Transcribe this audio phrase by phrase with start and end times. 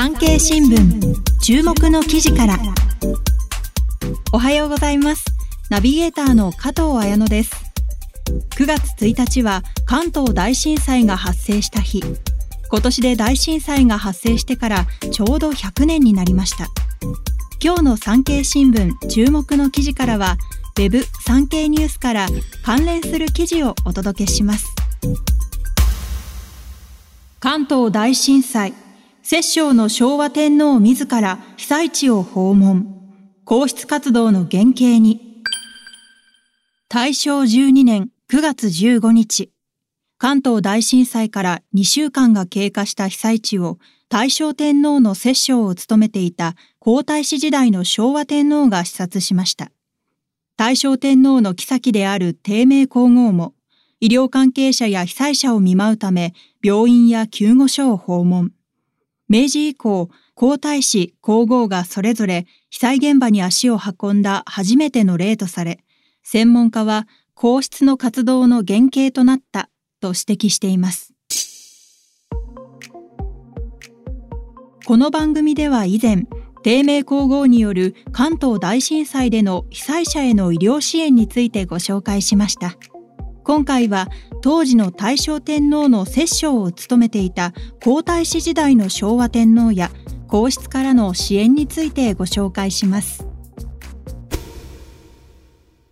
[0.00, 2.56] 産経新聞注目の記事から。
[4.32, 5.24] おはようございます。
[5.70, 7.50] ナビゲーターの加藤彩乃です。
[8.56, 12.00] 9月1日は関東大震災が発生した日。
[12.70, 16.68] 今年で大震災が発生してからちょうど100年になりました。
[17.60, 20.36] 今日の産経新聞注目の記事からは
[20.78, 22.28] Web 産経ニュースから
[22.64, 24.64] 関連する記事をお届けします。
[27.40, 28.74] 関東大震災。
[29.30, 32.86] 摂政の昭和天皇自ら被災地を訪問
[33.44, 35.42] 皇室活動の原型に
[36.88, 39.52] 大正12年9月15日
[40.16, 49.70] 関東大震災から2週間が経過した被災地を大正天皇の摂政を務めていた皇太子時代の昭和天皇が視察しました。
[50.56, 53.52] 大正天皇の妃である低迷皇后も
[54.00, 56.32] 医療関係者や被災者を見舞うため
[56.62, 58.52] 病院や救護所を訪問。
[59.28, 65.80] 明治以降、皇太子、皇后がそれぞれ被災現場に足を運んだ初めての例とされ、
[66.22, 69.68] 専門家は皇室の活動の原型となった
[70.00, 71.12] と指摘しています。
[74.86, 76.24] この番組では以前、
[76.62, 82.76] 低迷皇后による関東大震災での被災者への医療支援についてご紹介しました。
[83.44, 84.08] 今回は
[84.40, 89.90] 当時の大正天皇の摂政を務めていた皇太子時代の昭和天皇や
[90.28, 93.26] 皇室からの支援についてご紹介します。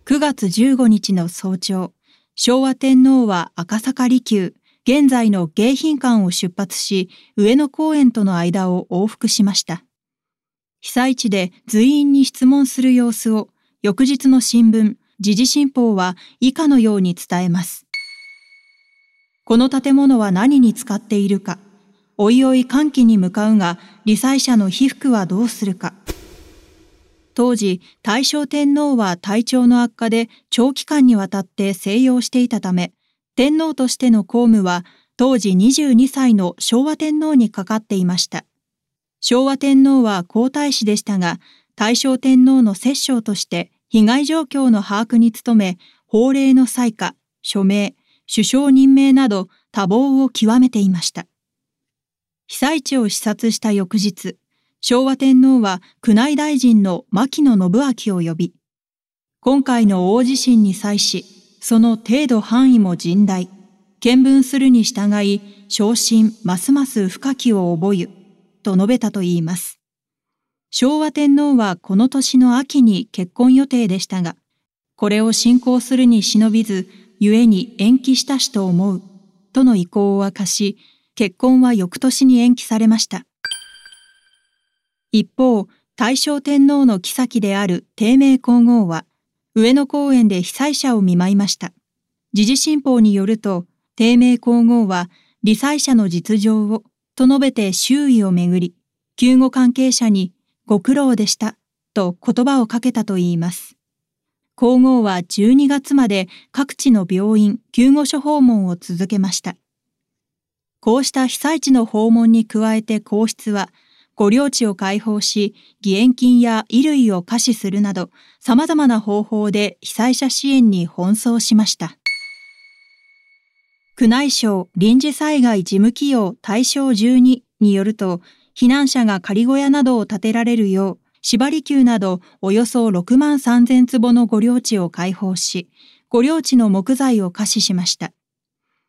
[0.05, 1.91] 9月15日の早朝、
[2.35, 4.51] 昭和天皇は赤坂離宮、
[4.87, 9.83] 現在の迎賓館を出発し、上野公園との間を往復しました。
[10.79, 13.49] 被災地で随員に質問する様子を、
[13.81, 17.86] 翌日の新聞、時事新報は以下のように伝えます。
[19.47, 21.57] この建物は何に使っているか、
[22.17, 25.93] おいおい歓喜に向かうが、罹災者の被服はどうするか。
[27.33, 32.91] 当時、大正天皇は体調の悪化で長期間にわたって静養していたため、
[33.37, 34.83] 天皇としての公務は
[35.15, 38.43] 当時22歳の昭和天皇にかかっていました。
[39.21, 41.39] 昭和天皇は皇太子でしたが、
[41.77, 47.95] 大正天皇の摂政として被害状況の把握に努め、法令の採下、署名、
[48.27, 51.25] 首相任命など多忙を極めていました。
[52.47, 54.37] 被災地を視察した翌日、
[54.81, 57.71] 昭和天皇は宮内大臣の牧野信
[58.11, 58.53] 明を呼び、
[59.39, 61.25] 今回の大地震に際し、
[61.61, 63.49] その程度範囲も甚大。
[63.99, 68.09] 見聞するに従い、昇進ますます深きを覚ゆ、
[68.61, 69.79] と述べたといいます。
[70.69, 74.35] 昭和天皇はこの年の秋に結婚予定でしたが、
[74.95, 76.87] これを進行するに忍びず、
[77.19, 79.01] 故に延期したしと思う、
[79.53, 80.77] との意向を明かし、
[81.15, 83.25] 結婚は翌年に延期されました。
[85.11, 89.05] 一方、大正天皇の妃である低迷皇后は、
[89.55, 91.73] 上野公園で被災者を見舞いました。
[92.33, 95.09] 時事新報によると、低迷皇后は、
[95.43, 96.83] 罹災者の実情を、
[97.15, 98.75] と述べて周囲をめぐり、
[99.15, 100.33] 救護関係者に、
[100.67, 101.57] ご苦労でした、
[101.95, 103.76] と言葉をかけたといいます。
[104.59, 109.55] 皇后は12月まで各地の病院、救護所訪問を続けました。
[110.79, 113.69] こうした被災地の訪問に加えて皇室は、
[114.15, 115.53] ご領地を開放し、
[115.85, 118.09] 義援金や衣類を貸しするなど、
[118.39, 121.95] 様々な方法で被災者支援に奔走しました。
[123.95, 128.21] 宮内省臨時災害事務企業大正12によると、
[128.55, 135.67] 避難者が仮小屋などを建てられるよう、縛り宮などおよそ6万3000坪の御領地を開放し、
[136.07, 138.13] 御領地の木材を貸ししました。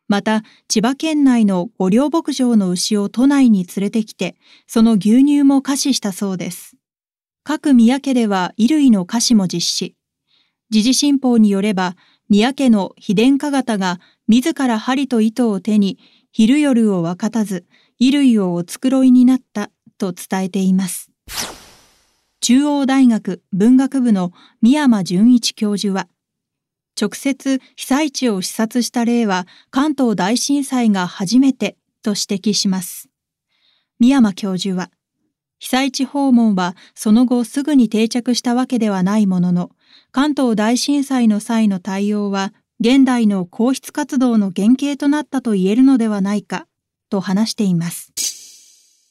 [0.07, 6.77] また、千葉県内の御領牧場の牛を都内に連れてきて、その牛乳も貸ししたそうです。
[7.43, 9.95] 各宮家では衣類の貸しも実施。
[10.69, 11.97] 時事新報によれば、
[12.29, 15.99] 宮家の秘伝家方が自ら針と糸を手に、
[16.31, 17.65] 昼夜を分かたず、
[17.99, 21.08] 衣類をお繕いになったと伝えています。
[22.41, 24.31] 中央大学文学部の
[24.61, 26.07] 宮山淳一教授は、
[26.99, 33.09] 直接被災地を視察した例は関東大震災が初めてと指摘します。
[33.99, 34.89] 宮山教授は、
[35.59, 39.71] 被災地訪問はその後すぐに定着したわけではないものの、
[40.11, 46.67] 関東大震災の際の対応は現代の皇室活動の原型となったと言えるのではないか、
[47.09, 48.13] と話しています。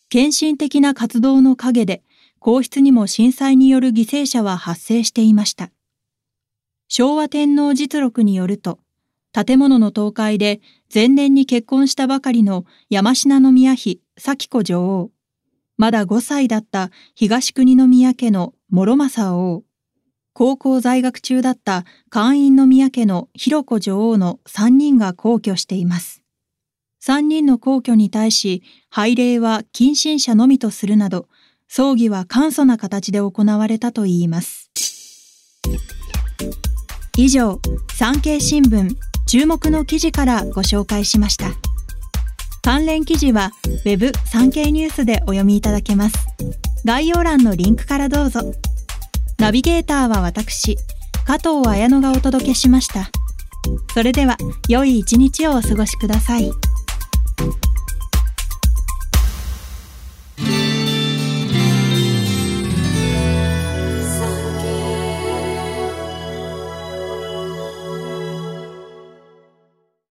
[0.09, 2.03] 献身的な活動の陰で、
[2.41, 5.71] 皇室にも震災による犠牲者は発生していました。
[6.89, 8.79] 昭和天皇実録によると、
[9.33, 10.61] 建物の倒壊で
[10.93, 15.11] 前年に結婚したばかりの山科宮妃、咲子女王、
[15.77, 19.65] まだ5歳だった東国宮家の諸正王、
[20.33, 26.23] 高校在学中だった会員の宮家の広子女王の3人が皇居しています。
[27.03, 31.29] 3人の皇居に対し、拝礼は近親者のみとするなど、
[31.69, 34.71] 葬儀は簡素な形で行われたといいます。
[37.17, 37.61] 以上、
[37.95, 38.95] 産経新聞
[39.27, 41.51] 注目の記事からご紹介しました。
[42.63, 43.53] 関連記事は
[43.85, 46.17] Web 産経ニュースでお読みいただけます。
[46.85, 48.41] 概要欄のリンクからどうぞ。
[49.39, 50.77] ナビゲーターは私、
[51.27, 53.11] 加藤綾乃がお届けしました。
[53.93, 54.37] それでは、
[54.69, 56.51] 良い一日をお過ごしください。